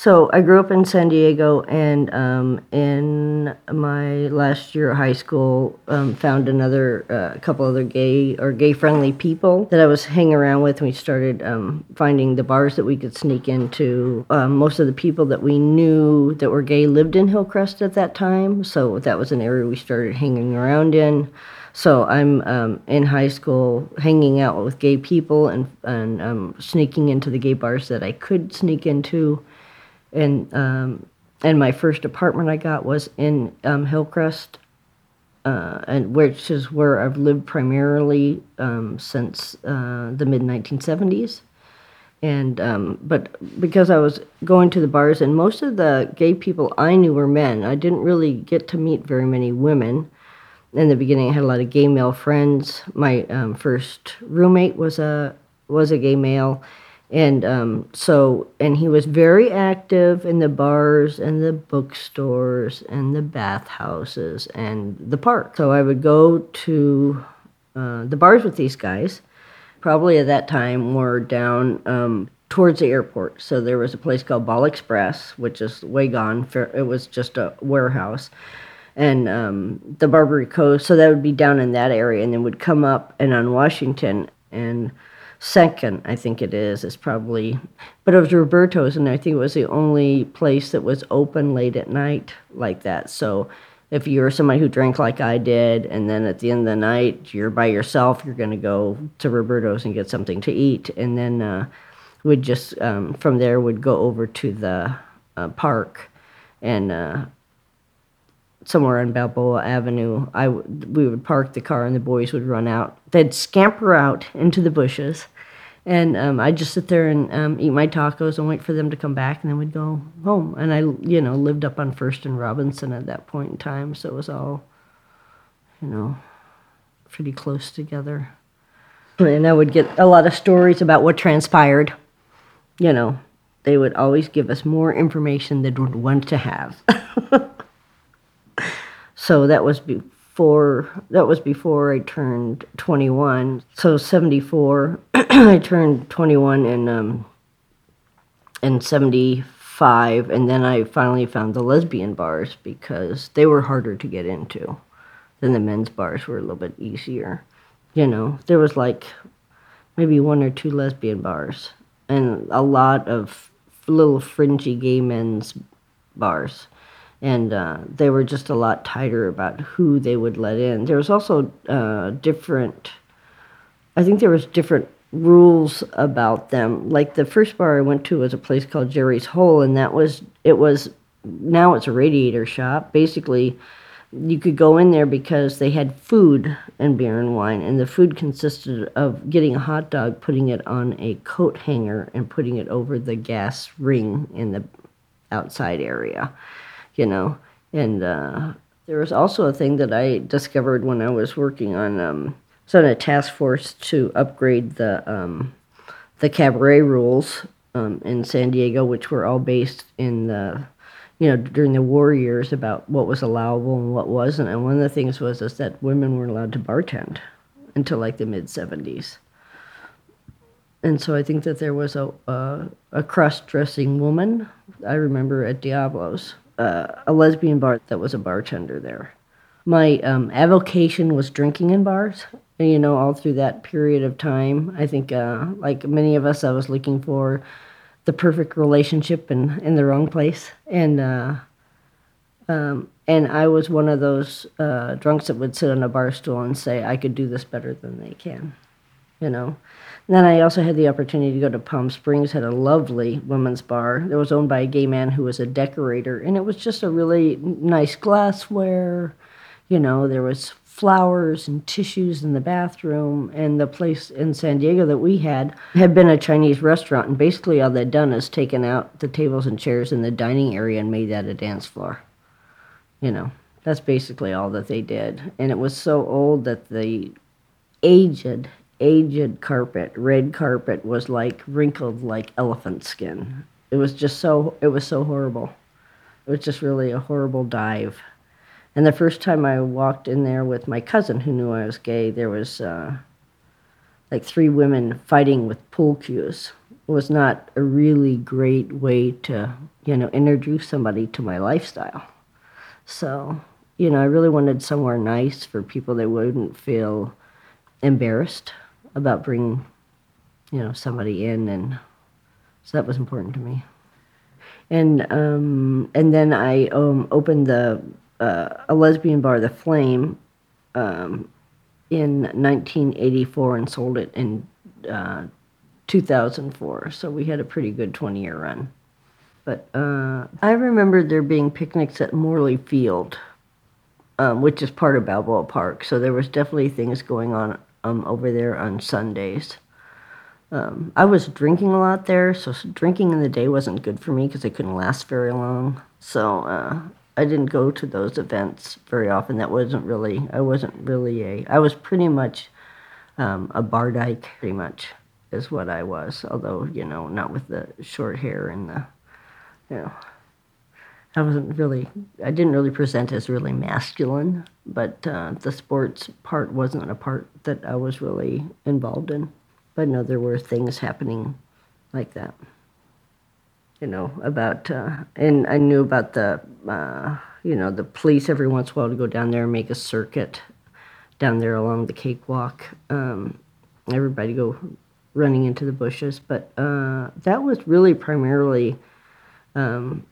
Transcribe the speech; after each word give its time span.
So 0.00 0.30
I 0.32 0.40
grew 0.40 0.58
up 0.58 0.70
in 0.70 0.86
San 0.86 1.10
Diego, 1.10 1.60
and 1.64 2.08
um, 2.14 2.64
in 2.72 3.54
my 3.70 4.28
last 4.28 4.74
year 4.74 4.92
of 4.92 4.96
high 4.96 5.12
school, 5.12 5.78
um, 5.88 6.14
found 6.16 6.48
another 6.48 7.04
uh, 7.10 7.38
couple 7.40 7.66
other 7.66 7.84
gay 7.84 8.34
or 8.38 8.50
gay-friendly 8.50 9.12
people 9.12 9.66
that 9.66 9.78
I 9.78 9.84
was 9.84 10.06
hanging 10.06 10.32
around 10.32 10.62
with. 10.62 10.78
And 10.78 10.88
we 10.88 10.94
started 10.94 11.42
um, 11.42 11.84
finding 11.96 12.36
the 12.36 12.42
bars 12.42 12.76
that 12.76 12.84
we 12.84 12.96
could 12.96 13.14
sneak 13.14 13.46
into. 13.46 14.24
Um, 14.30 14.56
most 14.56 14.80
of 14.80 14.86
the 14.86 14.94
people 14.94 15.26
that 15.26 15.42
we 15.42 15.58
knew 15.58 16.34
that 16.36 16.48
were 16.48 16.62
gay 16.62 16.86
lived 16.86 17.14
in 17.14 17.28
Hillcrest 17.28 17.82
at 17.82 17.92
that 17.92 18.14
time, 18.14 18.64
so 18.64 19.00
that 19.00 19.18
was 19.18 19.32
an 19.32 19.42
area 19.42 19.66
we 19.66 19.76
started 19.76 20.16
hanging 20.16 20.56
around 20.56 20.94
in. 20.94 21.30
So 21.74 22.04
I'm 22.06 22.40
um, 22.46 22.82
in 22.86 23.02
high 23.02 23.28
school 23.28 23.86
hanging 23.98 24.40
out 24.40 24.64
with 24.64 24.78
gay 24.78 24.96
people 24.96 25.48
and 25.48 25.70
and 25.82 26.22
um, 26.22 26.54
sneaking 26.58 27.10
into 27.10 27.28
the 27.28 27.38
gay 27.38 27.52
bars 27.52 27.88
that 27.88 28.02
I 28.02 28.12
could 28.12 28.54
sneak 28.54 28.86
into 28.86 29.44
and 30.12 30.52
um, 30.54 31.06
and 31.42 31.58
my 31.58 31.72
first 31.72 32.04
apartment 32.04 32.48
I 32.48 32.56
got 32.56 32.84
was 32.84 33.08
in 33.16 33.54
um, 33.64 33.86
Hillcrest, 33.86 34.58
uh, 35.44 35.80
and 35.86 36.14
which 36.14 36.50
is 36.50 36.70
where 36.70 37.00
I've 37.00 37.16
lived 37.16 37.46
primarily 37.46 38.42
um, 38.58 38.98
since 38.98 39.56
uh, 39.64 40.12
the 40.14 40.26
mid 40.26 40.42
1970s. 40.42 41.40
And 42.22 42.60
um, 42.60 42.98
but 43.00 43.34
because 43.58 43.88
I 43.88 43.96
was 43.96 44.20
going 44.44 44.68
to 44.70 44.80
the 44.80 44.86
bars, 44.86 45.22
and 45.22 45.34
most 45.34 45.62
of 45.62 45.76
the 45.76 46.12
gay 46.16 46.34
people 46.34 46.72
I 46.76 46.94
knew 46.94 47.14
were 47.14 47.26
men, 47.26 47.64
I 47.64 47.74
didn't 47.74 48.00
really 48.00 48.34
get 48.34 48.68
to 48.68 48.76
meet 48.76 49.06
very 49.06 49.24
many 49.24 49.52
women. 49.52 50.10
In 50.74 50.88
the 50.88 50.96
beginning, 50.96 51.30
I 51.30 51.32
had 51.32 51.42
a 51.42 51.46
lot 51.46 51.60
of 51.60 51.70
gay 51.70 51.88
male 51.88 52.12
friends. 52.12 52.82
My 52.92 53.24
um, 53.24 53.54
first 53.54 54.16
roommate 54.20 54.76
was 54.76 54.98
a 54.98 55.34
was 55.68 55.90
a 55.90 55.98
gay 55.98 56.16
male 56.16 56.62
and 57.10 57.44
um, 57.44 57.88
so, 57.92 58.46
and 58.60 58.76
he 58.76 58.86
was 58.86 59.04
very 59.04 59.50
active 59.50 60.24
in 60.24 60.38
the 60.38 60.48
bars 60.48 61.18
and 61.18 61.42
the 61.42 61.52
bookstores 61.52 62.82
and 62.88 63.16
the 63.16 63.22
bathhouses 63.22 64.46
and 64.48 64.96
the 65.00 65.18
park. 65.18 65.56
So 65.56 65.72
I 65.72 65.82
would 65.82 66.02
go 66.02 66.38
to 66.38 67.24
uh, 67.74 68.04
the 68.04 68.16
bars 68.16 68.44
with 68.44 68.56
these 68.56 68.76
guys. 68.76 69.22
Probably 69.80 70.18
at 70.18 70.26
that 70.26 70.46
time 70.46 70.94
were 70.94 71.18
down 71.18 71.82
um, 71.84 72.30
towards 72.48 72.78
the 72.78 72.86
airport. 72.86 73.42
So 73.42 73.60
there 73.60 73.78
was 73.78 73.92
a 73.92 73.98
place 73.98 74.22
called 74.22 74.46
Ball 74.46 74.64
Express, 74.64 75.30
which 75.36 75.60
is 75.60 75.82
way 75.82 76.06
gone. 76.06 76.46
It 76.74 76.86
was 76.86 77.08
just 77.08 77.36
a 77.38 77.54
warehouse. 77.60 78.30
And 78.94 79.28
um, 79.28 79.96
the 79.98 80.08
Barbary 80.08 80.46
Coast, 80.46 80.86
so 80.86 80.94
that 80.94 81.08
would 81.08 81.22
be 81.22 81.32
down 81.32 81.58
in 81.58 81.72
that 81.72 81.90
area, 81.90 82.22
and 82.22 82.32
then 82.32 82.42
would 82.42 82.58
come 82.58 82.84
up 82.84 83.14
and 83.18 83.32
on 83.32 83.52
Washington 83.52 84.30
and 84.52 84.92
second, 85.40 86.02
I 86.04 86.14
think 86.14 86.40
it 86.40 86.54
is, 86.54 86.84
It's 86.84 86.96
probably, 86.96 87.58
but 88.04 88.14
it 88.14 88.20
was 88.20 88.32
Roberto's, 88.32 88.96
and 88.96 89.08
I 89.08 89.16
think 89.16 89.34
it 89.34 89.38
was 89.38 89.54
the 89.54 89.68
only 89.68 90.26
place 90.26 90.70
that 90.70 90.82
was 90.84 91.02
open 91.10 91.54
late 91.54 91.76
at 91.76 91.88
night 91.88 92.32
like 92.54 92.82
that. 92.82 93.10
So 93.10 93.48
if 93.90 94.06
you're 94.06 94.30
somebody 94.30 94.60
who 94.60 94.68
drank 94.68 94.98
like 94.98 95.20
I 95.20 95.38
did, 95.38 95.86
and 95.86 96.08
then 96.08 96.24
at 96.26 96.38
the 96.38 96.50
end 96.50 96.60
of 96.60 96.66
the 96.66 96.76
night 96.76 97.34
you're 97.34 97.50
by 97.50 97.66
yourself, 97.66 98.22
you're 98.24 98.34
going 98.34 98.50
to 98.50 98.56
go 98.56 98.96
to 99.18 99.30
Roberto's 99.30 99.84
and 99.84 99.94
get 99.94 100.08
something 100.10 100.40
to 100.42 100.52
eat, 100.52 100.90
and 100.90 101.18
then 101.18 101.42
uh, 101.42 101.66
would 102.22 102.42
just 102.42 102.80
um, 102.80 103.14
from 103.14 103.38
there 103.38 103.60
would 103.60 103.80
go 103.80 103.96
over 103.96 104.26
to 104.26 104.52
the 104.52 104.94
uh, 105.36 105.48
park 105.48 106.10
and 106.62 106.92
uh, 106.92 107.24
somewhere 108.64 108.98
on 108.98 109.12
Balboa 109.12 109.64
Avenue, 109.64 110.26
I 110.34 110.44
w- 110.44 110.64
we 110.92 111.08
would 111.08 111.24
park 111.24 111.54
the 111.54 111.60
car 111.60 111.86
and 111.86 111.94
the 111.96 112.00
boys 112.00 112.32
would 112.32 112.46
run 112.46 112.68
out. 112.68 112.98
They'd 113.10 113.34
scamper 113.34 113.94
out 113.94 114.26
into 114.34 114.60
the 114.60 114.70
bushes, 114.70 115.26
and 115.86 116.16
um, 116.16 116.40
I'd 116.40 116.56
just 116.56 116.74
sit 116.74 116.88
there 116.88 117.08
and 117.08 117.32
um, 117.32 117.60
eat 117.60 117.70
my 117.70 117.86
tacos 117.86 118.38
and 118.38 118.46
wait 118.48 118.62
for 118.62 118.72
them 118.72 118.90
to 118.90 118.96
come 118.96 119.14
back, 119.14 119.42
and 119.42 119.50
then 119.50 119.58
we'd 119.58 119.72
go 119.72 120.00
home. 120.24 120.54
And 120.58 120.72
I, 120.72 120.80
you 120.80 121.20
know, 121.20 121.34
lived 121.34 121.64
up 121.64 121.78
on 121.78 121.92
First 121.92 122.26
and 122.26 122.38
Robinson 122.38 122.92
at 122.92 123.06
that 123.06 123.26
point 123.26 123.50
in 123.50 123.56
time, 123.56 123.94
so 123.94 124.08
it 124.08 124.14
was 124.14 124.28
all, 124.28 124.62
you 125.80 125.88
know, 125.88 126.16
pretty 127.08 127.32
close 127.32 127.70
together. 127.70 128.28
And 129.18 129.46
I 129.46 129.52
would 129.52 129.72
get 129.72 129.98
a 129.98 130.06
lot 130.06 130.26
of 130.26 130.34
stories 130.34 130.80
about 130.80 131.02
what 131.02 131.18
transpired. 131.18 131.92
You 132.78 132.92
know, 132.92 133.18
they 133.64 133.76
would 133.76 133.94
always 133.94 134.28
give 134.28 134.48
us 134.48 134.64
more 134.64 134.94
information 134.94 135.62
than 135.62 135.74
we'd 135.74 135.94
want 135.94 136.28
to 136.28 136.38
have. 136.38 136.76
So 139.20 139.46
that 139.48 139.64
was 139.64 139.80
before 139.80 140.88
that 141.10 141.26
was 141.26 141.40
before 141.40 141.92
I 141.92 141.98
turned 141.98 142.64
21. 142.78 143.62
So 143.74 143.98
74, 143.98 144.98
I 145.14 145.58
turned 145.58 146.08
21 146.08 146.64
in 146.64 146.88
um, 146.88 147.26
in 148.62 148.80
75, 148.80 150.30
and 150.30 150.48
then 150.48 150.64
I 150.64 150.84
finally 150.84 151.26
found 151.26 151.52
the 151.52 151.62
lesbian 151.62 152.14
bars 152.14 152.56
because 152.62 153.28
they 153.34 153.44
were 153.44 153.60
harder 153.60 153.94
to 153.94 154.06
get 154.06 154.24
into 154.24 154.80
than 155.40 155.52
the 155.52 155.60
men's 155.60 155.90
bars 155.90 156.26
were 156.26 156.38
a 156.38 156.40
little 156.40 156.56
bit 156.56 156.72
easier. 156.78 157.44
You 157.92 158.06
know, 158.06 158.38
there 158.46 158.58
was 158.58 158.74
like 158.74 159.04
maybe 159.98 160.18
one 160.18 160.42
or 160.42 160.48
two 160.48 160.70
lesbian 160.70 161.20
bars 161.20 161.74
and 162.08 162.48
a 162.50 162.62
lot 162.62 163.06
of 163.06 163.50
little 163.86 164.18
fringy 164.18 164.76
gay 164.76 165.02
men's 165.02 165.52
bars 166.16 166.68
and 167.22 167.52
uh, 167.52 167.78
they 167.94 168.10
were 168.10 168.24
just 168.24 168.48
a 168.48 168.54
lot 168.54 168.84
tighter 168.84 169.28
about 169.28 169.60
who 169.60 169.98
they 169.98 170.16
would 170.16 170.36
let 170.36 170.58
in. 170.58 170.86
There 170.86 170.96
was 170.96 171.10
also 171.10 171.52
uh, 171.68 172.10
different. 172.10 172.92
I 173.96 174.04
think 174.04 174.20
there 174.20 174.30
was 174.30 174.46
different 174.46 174.88
rules 175.12 175.82
about 175.94 176.50
them. 176.50 176.88
Like 176.88 177.14
the 177.14 177.24
first 177.24 177.58
bar 177.58 177.78
I 177.78 177.82
went 177.82 178.04
to 178.06 178.20
was 178.20 178.32
a 178.32 178.38
place 178.38 178.64
called 178.64 178.90
Jerry's 178.90 179.26
Hole, 179.26 179.60
and 179.60 179.76
that 179.76 179.92
was 179.92 180.22
it 180.44 180.54
was 180.54 180.90
now 181.24 181.74
it's 181.74 181.86
a 181.86 181.92
radiator 181.92 182.46
shop. 182.46 182.92
Basically, 182.92 183.58
you 184.12 184.38
could 184.38 184.56
go 184.56 184.78
in 184.78 184.90
there 184.90 185.06
because 185.06 185.58
they 185.58 185.70
had 185.70 185.94
food 185.96 186.56
and 186.78 186.96
beer 186.96 187.20
and 187.20 187.36
wine, 187.36 187.60
and 187.60 187.78
the 187.78 187.86
food 187.86 188.16
consisted 188.16 188.90
of 188.96 189.28
getting 189.28 189.54
a 189.54 189.60
hot 189.60 189.90
dog, 189.90 190.22
putting 190.22 190.48
it 190.48 190.66
on 190.66 190.98
a 190.98 191.16
coat 191.24 191.58
hanger, 191.58 192.10
and 192.14 192.30
putting 192.30 192.56
it 192.56 192.68
over 192.68 192.98
the 192.98 193.16
gas 193.16 193.70
ring 193.78 194.26
in 194.34 194.52
the 194.52 194.64
outside 195.30 195.80
area 195.80 196.32
you 197.00 197.06
know. 197.06 197.38
And 197.72 198.02
uh, 198.02 198.52
there 198.86 198.98
was 198.98 199.10
also 199.10 199.46
a 199.46 199.54
thing 199.54 199.76
that 199.76 199.92
I 199.92 200.18
discovered 200.18 200.84
when 200.84 201.00
I 201.00 201.08
was 201.08 201.36
working 201.36 201.74
on, 201.74 201.98
um, 201.98 202.36
was 202.66 202.74
on 202.74 202.84
a 202.84 202.94
task 202.94 203.32
force 203.32 203.72
to 203.88 204.12
upgrade 204.14 204.76
the 204.76 205.02
um, 205.10 205.54
the 206.18 206.28
cabaret 206.28 206.82
rules 206.82 207.46
um, 207.74 208.02
in 208.04 208.24
San 208.24 208.50
Diego, 208.50 208.84
which 208.84 209.10
were 209.10 209.24
all 209.24 209.38
based 209.38 209.84
in 209.96 210.26
the, 210.26 210.66
you 211.18 211.30
know, 211.30 211.36
during 211.38 211.72
the 211.72 211.80
war 211.80 212.12
years 212.12 212.52
about 212.52 212.86
what 212.90 213.06
was 213.06 213.22
allowable 213.22 213.78
and 213.78 213.94
what 213.94 214.08
wasn't. 214.08 214.50
And 214.50 214.62
one 214.62 214.74
of 214.74 214.80
the 214.80 214.90
things 214.90 215.20
was 215.20 215.40
is 215.40 215.56
that 215.56 215.82
women 215.82 216.18
weren't 216.18 216.32
allowed 216.32 216.52
to 216.52 216.58
bartend 216.58 217.16
until 217.74 217.96
like 217.96 218.18
the 218.18 218.26
mid 218.26 218.46
'70s. 218.46 219.16
And 220.82 221.00
so 221.00 221.14
I 221.14 221.22
think 221.22 221.44
that 221.44 221.60
there 221.60 221.74
was 221.74 221.96
a 221.96 222.12
a, 222.28 222.68
a 222.92 223.02
cross-dressing 223.02 224.00
woman. 224.00 224.50
I 224.86 224.94
remember 224.94 225.46
at 225.46 225.62
Diablo's 225.62 226.34
uh, 226.60 227.02
a 227.06 227.12
lesbian 227.12 227.58
bar 227.58 227.80
that 227.86 227.98
was 227.98 228.12
a 228.12 228.18
bartender 228.18 228.78
there. 228.78 229.14
My 229.64 229.98
um, 230.00 230.30
avocation 230.32 231.14
was 231.14 231.30
drinking 231.30 231.70
in 231.70 231.84
bars. 231.84 232.26
You 232.58 232.78
know, 232.78 232.98
all 232.98 233.14
through 233.14 233.34
that 233.34 233.62
period 233.62 234.02
of 234.02 234.18
time, 234.18 234.76
I 234.78 234.86
think, 234.86 235.12
uh, 235.12 235.46
like 235.56 235.86
many 235.86 236.16
of 236.16 236.26
us, 236.26 236.44
I 236.44 236.50
was 236.50 236.68
looking 236.68 237.00
for 237.00 237.42
the 238.04 238.12
perfect 238.12 238.56
relationship 238.56 239.30
in, 239.30 239.58
in 239.60 239.76
the 239.76 239.86
wrong 239.86 240.08
place, 240.08 240.50
and 240.66 241.00
uh, 241.00 241.36
um, 242.48 242.90
and 243.06 243.28
I 243.28 243.46
was 243.46 243.70
one 243.70 243.88
of 243.88 244.00
those 244.00 244.46
uh, 244.58 244.96
drunks 244.96 245.28
that 245.28 245.36
would 245.36 245.56
sit 245.56 245.70
on 245.70 245.82
a 245.82 245.88
bar 245.88 246.12
stool 246.12 246.42
and 246.42 246.56
say, 246.56 246.84
"I 246.84 246.98
could 246.98 247.14
do 247.14 247.26
this 247.28 247.44
better 247.44 247.72
than 247.72 247.98
they 248.00 248.14
can," 248.14 248.54
you 249.20 249.30
know. 249.30 249.56
And 250.06 250.16
then 250.16 250.24
I 250.24 250.40
also 250.40 250.62
had 250.62 250.76
the 250.76 250.88
opportunity 250.88 251.34
to 251.34 251.40
go 251.40 251.48
to 251.48 251.58
Palm 251.58 251.88
Springs, 251.88 252.32
had 252.32 252.42
a 252.42 252.50
lovely 252.50 253.18
women's 253.20 253.62
bar 253.62 254.04
that 254.08 254.16
was 254.16 254.32
owned 254.32 254.48
by 254.48 254.60
a 254.60 254.66
gay 254.66 254.86
man 254.86 255.12
who 255.12 255.22
was 255.22 255.38
a 255.38 255.46
decorator. 255.46 256.18
And 256.20 256.36
it 256.36 256.44
was 256.44 256.56
just 256.56 256.82
a 256.82 256.90
really 256.90 257.36
nice 257.36 257.94
glassware. 257.94 259.14
You 259.68 259.78
know, 259.78 260.08
there 260.08 260.22
was 260.22 260.52
flowers 260.64 261.46
and 261.46 261.64
tissues 261.66 262.24
in 262.24 262.32
the 262.32 262.40
bathroom. 262.40 263.30
And 263.34 263.60
the 263.60 263.66
place 263.66 264.10
in 264.10 264.34
San 264.34 264.58
Diego 264.58 264.84
that 264.86 264.98
we 264.98 265.18
had 265.18 265.54
had 265.74 265.94
been 265.94 266.08
a 266.08 266.18
Chinese 266.18 266.60
restaurant. 266.60 267.06
And 267.06 267.18
basically, 267.18 267.60
all 267.60 267.70
they'd 267.70 267.90
done 267.90 268.12
is 268.12 268.28
taken 268.28 268.64
out 268.64 268.98
the 268.98 269.08
tables 269.08 269.46
and 269.46 269.58
chairs 269.58 269.92
in 269.92 270.02
the 270.02 270.10
dining 270.10 270.56
area 270.56 270.80
and 270.80 270.90
made 270.90 271.10
that 271.10 271.26
a 271.26 271.34
dance 271.34 271.66
floor. 271.66 272.02
You 273.00 273.12
know, 273.12 273.30
that's 273.62 273.80
basically 273.80 274.32
all 274.32 274.50
that 274.50 274.68
they 274.68 274.82
did. 274.82 275.32
And 275.38 275.52
it 275.52 275.58
was 275.58 275.76
so 275.76 276.06
old 276.06 276.44
that 276.44 276.68
the 276.68 277.12
aged 277.82 278.48
aged 278.80 279.40
carpet, 279.40 279.92
red 279.94 280.32
carpet, 280.32 280.84
was 280.84 281.08
like 281.08 281.42
wrinkled 281.46 282.02
like 282.02 282.32
elephant 282.36 282.84
skin. 282.84 283.44
It 283.70 283.76
was 283.76 283.92
just 283.92 284.18
so 284.18 284.54
it 284.60 284.68
was 284.68 284.86
so 284.86 285.04
horrible. 285.04 285.52
It 286.26 286.30
was 286.30 286.40
just 286.40 286.62
really 286.62 286.90
a 286.90 286.98
horrible 286.98 287.44
dive. 287.44 287.98
And 288.74 288.86
the 288.86 288.92
first 288.92 289.20
time 289.20 289.44
I 289.44 289.60
walked 289.60 290.08
in 290.08 290.24
there 290.24 290.44
with 290.44 290.68
my 290.68 290.80
cousin 290.80 291.20
who 291.20 291.32
knew 291.32 291.52
I 291.52 291.66
was 291.66 291.78
gay, 291.78 292.10
there 292.10 292.30
was 292.30 292.60
uh, 292.60 292.96
like 294.10 294.24
three 294.24 294.48
women 294.48 295.00
fighting 295.06 295.46
with 295.46 295.70
pool 295.70 295.96
cues 295.96 296.52
was 296.86 297.10
not 297.10 297.50
a 297.56 297.62
really 297.62 298.16
great 298.16 298.72
way 298.72 299.12
to, 299.12 299.52
you 299.84 299.96
know, 299.96 300.08
introduce 300.08 300.68
somebody 300.68 301.06
to 301.08 301.22
my 301.22 301.38
lifestyle. 301.38 302.06
So, 302.84 303.40
you 303.76 303.90
know, 303.90 304.00
I 304.00 304.04
really 304.04 304.28
wanted 304.28 304.62
somewhere 304.62 304.98
nice 304.98 305.44
for 305.44 305.62
people 305.62 305.94
that 305.96 306.10
wouldn't 306.10 306.56
feel 306.56 307.14
embarrassed 307.82 308.52
about 308.94 309.24
bringing, 309.24 309.64
you 310.50 310.58
know, 310.58 310.72
somebody 310.72 311.26
in, 311.26 311.48
and 311.48 311.78
so 312.62 312.78
that 312.78 312.86
was 312.86 312.96
important 312.96 313.34
to 313.34 313.40
me. 313.40 313.64
And 314.70 315.10
um, 315.12 315.90
and 315.94 316.14
then 316.14 316.32
I 316.32 316.68
um, 316.68 317.08
opened 317.10 317.46
the 317.46 317.82
uh, 318.20 318.48
a 318.68 318.74
lesbian 318.74 319.20
bar, 319.20 319.40
the 319.40 319.48
Flame, 319.48 320.18
um, 320.74 321.28
in 321.90 322.22
1984 322.22 323.56
and 323.56 323.68
sold 323.68 323.98
it 323.98 324.12
in 324.14 324.46
uh, 324.88 325.26
2004. 325.88 326.90
So 326.92 327.10
we 327.10 327.24
had 327.24 327.40
a 327.40 327.44
pretty 327.44 327.72
good 327.72 327.92
20 327.92 328.22
year 328.22 328.38
run. 328.38 328.72
But 329.44 329.66
uh, 329.74 330.28
I 330.42 330.52
remember 330.52 331.02
there 331.02 331.22
being 331.22 331.50
picnics 331.50 332.00
at 332.00 332.12
Morley 332.12 332.58
Field, 332.58 333.18
um, 334.18 334.42
which 334.42 334.62
is 334.62 334.70
part 334.70 334.96
of 334.96 335.06
Balboa 335.06 335.44
Park. 335.44 335.82
So 335.82 335.98
there 335.98 336.12
was 336.12 336.28
definitely 336.28 336.68
things 336.68 337.02
going 337.02 337.32
on 337.32 337.58
um, 337.84 338.04
over 338.06 338.32
there 338.32 338.56
on 338.56 338.80
Sundays. 338.80 339.56
Um, 340.52 340.92
I 340.96 341.04
was 341.04 341.28
drinking 341.28 341.68
a 341.68 341.78
lot 341.78 342.06
there, 342.06 342.34
so 342.34 342.52
drinking 342.72 343.12
in 343.12 343.22
the 343.22 343.28
day 343.28 343.46
wasn't 343.48 343.82
good 343.82 344.00
for 344.00 344.12
me 344.12 344.26
because 344.26 344.44
I 344.44 344.50
couldn't 344.50 344.74
last 344.74 345.08
very 345.08 345.32
long. 345.32 345.80
So 346.00 346.40
uh, 346.40 346.80
I 347.16 347.24
didn't 347.24 347.46
go 347.46 347.70
to 347.70 347.86
those 347.86 348.18
events 348.18 348.78
very 348.88 349.08
often. 349.08 349.38
That 349.38 349.50
wasn't 349.50 349.84
really, 349.84 350.26
I 350.32 350.40
wasn't 350.40 350.74
really 350.76 351.22
a, 351.22 351.46
I 351.48 351.60
was 351.60 351.74
pretty 351.74 352.08
much 352.08 352.48
um, 353.16 353.52
a 353.54 353.62
bar 353.62 353.92
dyke, 353.92 354.26
pretty 354.38 354.54
much 354.54 354.88
is 355.30 355.50
what 355.50 355.68
I 355.68 355.84
was. 355.84 356.24
Although, 356.28 356.64
you 356.72 356.84
know, 356.84 357.06
not 357.06 357.30
with 357.30 357.46
the 357.46 357.68
short 357.82 358.18
hair 358.18 358.48
and 358.48 358.68
the, 358.68 358.86
you 359.68 359.76
know, 359.76 359.92
I 361.16 361.22
wasn't 361.22 361.58
really, 361.58 361.88
I 362.24 362.30
didn't 362.30 362.52
really 362.52 362.70
present 362.70 363.10
as 363.10 363.28
really 363.28 363.52
masculine, 363.52 364.44
but 364.64 365.04
uh, 365.06 365.32
the 365.40 365.50
sports 365.50 366.08
part 366.22 366.52
wasn't 366.52 366.90
a 366.90 366.94
part 366.94 367.28
that 367.42 367.64
I 367.64 367.74
was 367.74 368.00
really 368.00 368.44
involved 368.64 369.10
in. 369.10 369.32
But 369.74 369.88
no, 369.88 370.02
there 370.04 370.20
were 370.20 370.38
things 370.38 370.78
happening 370.78 371.36
like 371.92 372.14
that. 372.14 372.34
You 373.80 373.88
know, 373.88 374.12
about, 374.22 374.70
uh, 374.70 374.98
and 375.16 375.46
I 375.48 375.56
knew 375.56 375.80
about 375.80 376.12
the, 376.12 376.40
uh, 376.68 377.16
you 377.42 377.56
know, 377.56 377.70
the 377.70 377.84
police 377.84 378.28
every 378.28 378.46
once 378.46 378.68
in 378.68 378.72
a 378.72 378.76
while 378.76 378.88
to 378.90 378.94
go 378.94 379.06
down 379.06 379.32
there 379.32 379.44
and 379.44 379.52
make 379.52 379.70
a 379.70 379.74
circuit 379.74 380.42
down 381.18 381.38
there 381.38 381.54
along 381.56 381.86
the 381.86 381.92
cakewalk. 381.92 382.64
Um, 382.88 383.38
everybody 383.92 384.32
go 384.32 384.56
running 385.14 385.44
into 385.44 385.64
the 385.64 385.72
bushes, 385.72 386.20
but 386.20 386.52
uh, 386.56 387.10
that 387.22 387.42
was 387.42 387.66
really 387.66 387.94
primarily 387.94 388.76
um, 389.54 390.06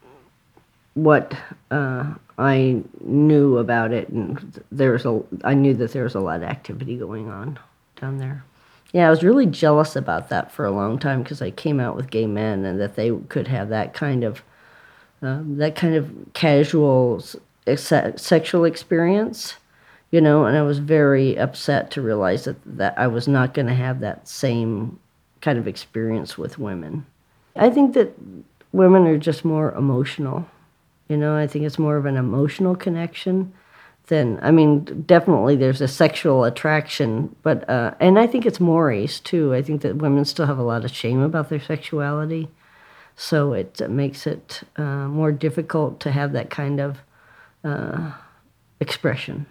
what 1.03 1.35
uh, 1.71 2.15
I 2.39 2.83
knew 3.01 3.59
about 3.59 3.93
it, 3.93 4.09
and 4.09 4.63
there 4.71 4.93
was 4.93 5.05
a. 5.05 5.23
I 5.45 5.55
knew 5.55 5.75
that 5.75 5.93
there 5.93 6.05
was 6.05 6.15
a 6.15 6.21
lot 6.21 6.43
of 6.43 6.49
activity 6.49 6.97
going 6.97 7.29
on 7.29 7.59
down 8.01 8.19
there. 8.19 8.45
Yeah, 8.93 9.07
I 9.07 9.11
was 9.11 9.23
really 9.23 9.47
jealous 9.47 9.97
about 9.97 10.29
that 10.31 10.51
for 10.51 10.65
a 10.65 10.71
long 10.71 10.99
time 10.99 11.23
because 11.23 11.43
I 11.43 11.51
came 11.51 11.79
out 11.79 11.97
with 11.97 12.11
gay 12.11 12.27
men, 12.27 12.65
and 12.65 12.81
that 12.81 12.97
they 12.97 13.11
could 13.29 13.49
have 13.49 13.69
that 13.69 13.95
kind 13.95 14.25
of 14.25 14.43
um, 15.23 15.57
that 15.59 15.77
kind 15.77 15.95
of 15.95 16.11
casual 16.35 17.23
sexual 17.77 18.65
experience, 18.65 19.55
you 20.11 20.21
know. 20.21 20.47
And 20.47 20.57
I 20.57 20.63
was 20.63 20.79
very 20.79 21.37
upset 21.37 21.91
to 21.93 22.03
realize 22.03 22.45
that 22.45 22.57
that 22.65 22.99
I 22.99 23.07
was 23.07 23.29
not 23.29 23.55
going 23.55 23.67
to 23.67 23.75
have 23.75 24.01
that 24.01 24.27
same 24.27 24.99
kind 25.41 25.59
of 25.59 25.69
experience 25.69 26.39
with 26.39 26.59
women. 26.59 27.07
I 27.57 27.71
think 27.71 27.95
that 27.95 28.15
women 28.73 29.07
are 29.07 29.19
just 29.19 29.45
more 29.45 29.73
emotional. 29.73 30.47
You 31.09 31.17
know, 31.17 31.37
I 31.37 31.47
think 31.47 31.65
it's 31.65 31.79
more 31.79 31.97
of 31.97 32.07
an 32.07 32.17
emotional 32.17 32.77
connection 32.77 33.53
than 34.09 34.39
I 34.43 34.51
mean, 34.51 35.05
definitely 35.07 35.57
there's 35.57 35.81
a 35.81 35.89
sexual 35.89 36.45
attraction, 36.45 37.35
but 37.43 37.69
uh, 37.69 37.95
and 38.01 38.19
I 38.19 38.27
think 38.27 38.45
it's 38.45 38.61
mores 38.61 39.21
too. 39.21 39.55
I 39.55 39.63
think 39.63 39.83
that 39.83 39.97
women 39.97 40.25
still 40.25 40.47
have 40.47 40.59
a 40.59 40.63
lot 40.63 40.85
of 40.85 40.91
shame 40.91 41.21
about 41.21 41.49
their 41.49 41.61
sexuality, 41.61 42.49
so 43.17 43.53
it 43.53 43.81
makes 43.89 44.27
it 44.27 44.63
uh, 44.77 45.09
more 45.09 45.33
difficult 45.33 46.01
to 46.01 46.11
have 46.11 46.33
that 46.33 46.51
kind 46.51 46.81
of 46.81 46.99
uh, 47.65 48.13
expression. 48.81 49.47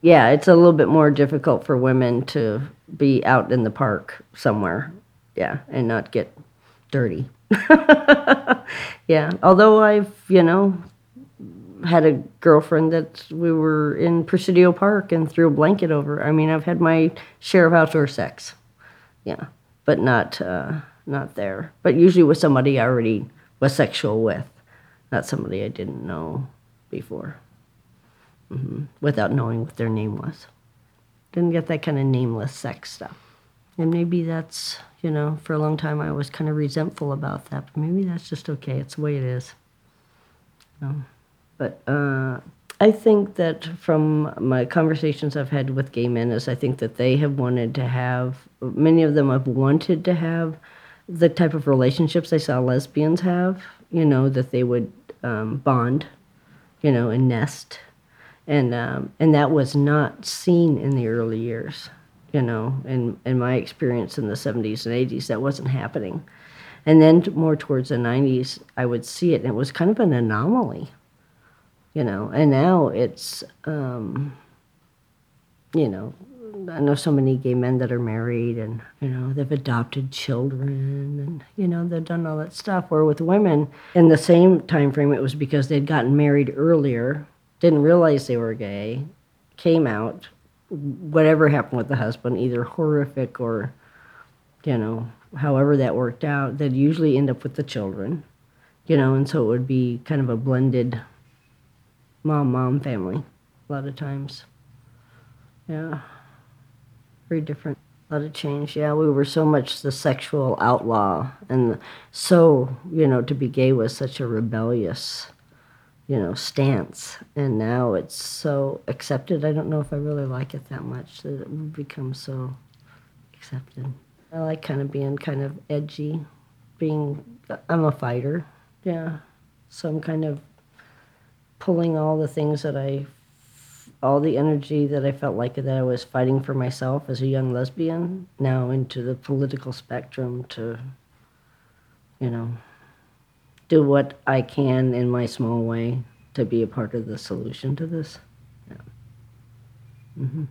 Yeah, 0.00 0.28
it's 0.30 0.48
a 0.48 0.54
little 0.54 0.72
bit 0.72 0.88
more 0.88 1.10
difficult 1.10 1.64
for 1.64 1.76
women 1.76 2.24
to 2.26 2.62
be 2.96 3.24
out 3.24 3.52
in 3.52 3.64
the 3.64 3.70
park 3.70 4.24
somewhere, 4.34 4.92
yeah, 5.36 5.58
and 5.68 5.88
not 5.88 6.12
get 6.12 6.36
dirty. 6.90 7.28
yeah, 9.08 9.30
although 9.42 9.82
I've 9.82 10.12
you 10.28 10.42
know 10.42 10.82
had 11.84 12.04
a 12.04 12.22
girlfriend 12.40 12.92
that 12.92 13.24
we 13.30 13.52
were 13.52 13.96
in 13.96 14.24
Presidio 14.24 14.72
Park 14.72 15.12
and 15.12 15.30
threw 15.30 15.46
a 15.46 15.50
blanket 15.50 15.90
over. 15.90 16.22
I 16.22 16.32
mean, 16.32 16.50
I've 16.50 16.64
had 16.64 16.80
my 16.80 17.10
share 17.38 17.66
of 17.66 17.72
outdoor 17.72 18.06
sex, 18.06 18.54
yeah, 19.24 19.46
but 19.84 19.98
not 19.98 20.40
uh, 20.40 20.80
not 21.06 21.34
there. 21.34 21.72
But 21.82 21.94
usually 21.94 22.22
with 22.24 22.38
somebody 22.38 22.78
I 22.78 22.84
already 22.84 23.26
was 23.60 23.74
sexual 23.74 24.22
with, 24.22 24.46
not 25.12 25.26
somebody 25.26 25.62
I 25.62 25.68
didn't 25.68 26.06
know 26.06 26.46
before, 26.90 27.36
hmm 28.48 28.84
without 29.00 29.32
knowing 29.32 29.64
what 29.64 29.76
their 29.76 29.88
name 29.88 30.16
was. 30.16 30.46
Didn't 31.32 31.52
get 31.52 31.66
that 31.66 31.82
kind 31.82 31.98
of 31.98 32.06
nameless 32.06 32.54
sex 32.54 32.92
stuff. 32.92 33.16
And 33.76 33.90
maybe 33.90 34.24
that's, 34.24 34.78
you 35.02 35.10
know, 35.10 35.38
for 35.42 35.52
a 35.52 35.58
long 35.58 35.76
time 35.76 36.00
I 36.00 36.10
was 36.10 36.30
kind 36.30 36.50
of 36.50 36.56
resentful 36.56 37.12
about 37.12 37.50
that, 37.50 37.66
but 37.66 37.76
maybe 37.76 38.04
that's 38.04 38.28
just 38.28 38.48
okay. 38.50 38.78
It's 38.78 38.96
the 38.96 39.02
way 39.02 39.16
it 39.16 39.22
is. 39.22 39.54
You 40.80 40.88
know? 40.88 40.94
But 41.58 41.80
uh, 41.88 42.38
I 42.80 42.92
think 42.92 43.34
that 43.34 43.64
from 43.64 44.32
my 44.38 44.64
conversations 44.64 45.36
I've 45.36 45.50
had 45.50 45.70
with 45.70 45.90
gay 45.90 46.08
men 46.08 46.30
is 46.30 46.48
I 46.48 46.54
think 46.54 46.78
that 46.78 46.96
they 46.96 47.16
have 47.16 47.38
wanted 47.38 47.74
to 47.74 47.86
have, 47.86 48.48
many 48.60 49.02
of 49.02 49.14
them 49.14 49.30
have 49.30 49.48
wanted 49.48 50.04
to 50.04 50.14
have 50.14 50.56
the 51.08 51.28
type 51.28 51.54
of 51.54 51.66
relationships 51.66 52.30
they 52.30 52.38
saw 52.38 52.60
lesbians 52.60 53.22
have, 53.22 53.62
you 53.90 54.04
know, 54.04 54.28
that 54.28 54.52
they 54.52 54.62
would 54.62 54.92
um, 55.24 55.56
bond, 55.56 56.06
you 56.80 56.92
know, 56.92 57.10
and 57.10 57.28
nest. 57.28 57.80
And, 58.46 58.72
um, 58.72 59.12
and 59.18 59.34
that 59.34 59.50
was 59.50 59.74
not 59.74 60.24
seen 60.24 60.78
in 60.78 60.90
the 60.90 61.08
early 61.08 61.38
years, 61.38 61.90
you 62.32 62.42
know, 62.42 62.80
in, 62.84 63.18
in 63.26 63.40
my 63.40 63.54
experience 63.54 64.18
in 64.18 64.28
the 64.28 64.34
70s 64.34 64.86
and 64.86 64.94
80s, 64.94 65.26
that 65.26 65.42
wasn't 65.42 65.68
happening. 65.68 66.24
And 66.86 67.02
then 67.02 67.24
more 67.34 67.56
towards 67.56 67.88
the 67.88 67.96
90s, 67.96 68.60
I 68.76 68.86
would 68.86 69.04
see 69.04 69.34
it, 69.34 69.40
and 69.40 69.50
it 69.50 69.54
was 69.54 69.72
kind 69.72 69.90
of 69.90 69.98
an 69.98 70.12
anomaly 70.12 70.90
you 71.98 72.04
know 72.04 72.30
and 72.32 72.52
now 72.52 72.86
it's 72.86 73.42
um 73.64 74.36
you 75.74 75.88
know 75.88 76.14
i 76.70 76.78
know 76.78 76.94
so 76.94 77.10
many 77.10 77.36
gay 77.36 77.54
men 77.54 77.78
that 77.78 77.90
are 77.90 77.98
married 77.98 78.56
and 78.56 78.80
you 79.00 79.08
know 79.08 79.32
they've 79.32 79.50
adopted 79.50 80.12
children 80.12 81.18
and 81.18 81.44
you 81.56 81.66
know 81.66 81.88
they've 81.88 82.04
done 82.04 82.24
all 82.24 82.38
that 82.38 82.52
stuff. 82.52 82.84
Where 82.88 83.04
with 83.04 83.20
women 83.20 83.66
in 83.96 84.10
the 84.10 84.16
same 84.16 84.60
time 84.60 84.92
frame 84.92 85.12
it 85.12 85.20
was 85.20 85.34
because 85.34 85.66
they'd 85.66 85.88
gotten 85.88 86.16
married 86.16 86.54
earlier 86.56 87.26
didn't 87.58 87.82
realize 87.82 88.28
they 88.28 88.36
were 88.36 88.54
gay 88.54 89.04
came 89.56 89.84
out 89.88 90.28
whatever 90.68 91.48
happened 91.48 91.78
with 91.78 91.88
the 91.88 91.96
husband 91.96 92.38
either 92.38 92.62
horrific 92.62 93.40
or 93.40 93.72
you 94.62 94.78
know 94.78 95.08
however 95.38 95.76
that 95.76 95.96
worked 95.96 96.22
out 96.22 96.58
they'd 96.58 96.74
usually 96.74 97.16
end 97.16 97.28
up 97.28 97.42
with 97.42 97.56
the 97.56 97.64
children 97.64 98.22
you 98.86 98.96
know 98.96 99.14
and 99.14 99.28
so 99.28 99.42
it 99.42 99.48
would 99.48 99.66
be 99.66 100.00
kind 100.04 100.20
of 100.20 100.28
a 100.28 100.36
blended 100.36 101.00
mom 102.22 102.52
mom 102.52 102.80
family 102.80 103.22
a 103.68 103.72
lot 103.72 103.86
of 103.86 103.96
times. 103.96 104.44
Yeah. 105.68 106.00
Very 107.28 107.40
different. 107.40 107.78
A 108.10 108.14
lot 108.14 108.24
of 108.24 108.32
change. 108.32 108.76
Yeah 108.76 108.94
we 108.94 109.10
were 109.10 109.24
so 109.24 109.44
much 109.44 109.82
the 109.82 109.92
sexual 109.92 110.56
outlaw 110.60 111.30
and 111.48 111.78
so 112.10 112.76
you 112.90 113.06
know 113.06 113.20
to 113.22 113.34
be 113.34 113.48
gay 113.48 113.72
was 113.72 113.94
such 113.94 114.18
a 114.20 114.26
rebellious 114.26 115.26
you 116.08 116.18
know 116.18 116.34
stance. 116.34 117.18
And 117.36 117.58
now 117.58 117.94
it's 117.94 118.14
so 118.14 118.80
accepted. 118.88 119.44
I 119.44 119.52
don't 119.52 119.68
know 119.68 119.80
if 119.80 119.92
i 119.92 119.96
really 119.96 120.26
like 120.26 120.54
it 120.54 120.68
that 120.70 120.82
much 120.82 121.22
that 121.22 121.42
it 121.42 121.50
would 121.50 121.72
become 121.72 122.14
so 122.14 122.56
accepted. 123.34 123.92
I 124.32 124.40
like 124.40 124.62
kind 124.62 124.80
of 124.80 124.90
being 124.90 125.16
kind 125.16 125.42
of 125.42 125.58
edgy 125.70 126.20
being 126.78 127.24
i'm 127.68 127.84
a 127.84 127.92
fighter. 127.92 128.46
Yeah. 128.84 129.18
So 129.68 129.88
i'm 129.88 130.00
kind 130.00 130.24
of 130.24 130.40
pulling 131.58 131.96
all 131.96 132.18
the 132.18 132.28
things 132.28 132.62
that 132.62 132.76
I, 132.76 133.06
all 134.02 134.20
the 134.20 134.36
energy 134.36 134.86
that 134.86 135.04
I 135.04 135.12
felt 135.12 135.36
like 135.36 135.54
that 135.54 135.68
I 135.68 135.82
was 135.82 136.04
fighting 136.04 136.42
for 136.42 136.54
myself 136.54 137.04
as 137.08 137.20
a 137.22 137.26
young 137.26 137.52
lesbian, 137.52 138.28
now 138.38 138.70
into 138.70 139.02
the 139.02 139.14
political 139.14 139.72
spectrum 139.72 140.44
to, 140.50 140.78
you 142.20 142.30
know, 142.30 142.50
do 143.68 143.82
what 143.82 144.18
I 144.26 144.42
can 144.42 144.94
in 144.94 145.10
my 145.10 145.26
small 145.26 145.64
way 145.64 146.02
to 146.34 146.44
be 146.44 146.62
a 146.62 146.66
part 146.66 146.94
of 146.94 147.06
the 147.06 147.18
solution 147.18 147.76
to 147.76 147.86
this. 147.86 148.18
Yeah. 148.70 148.76
hmm 150.16 150.44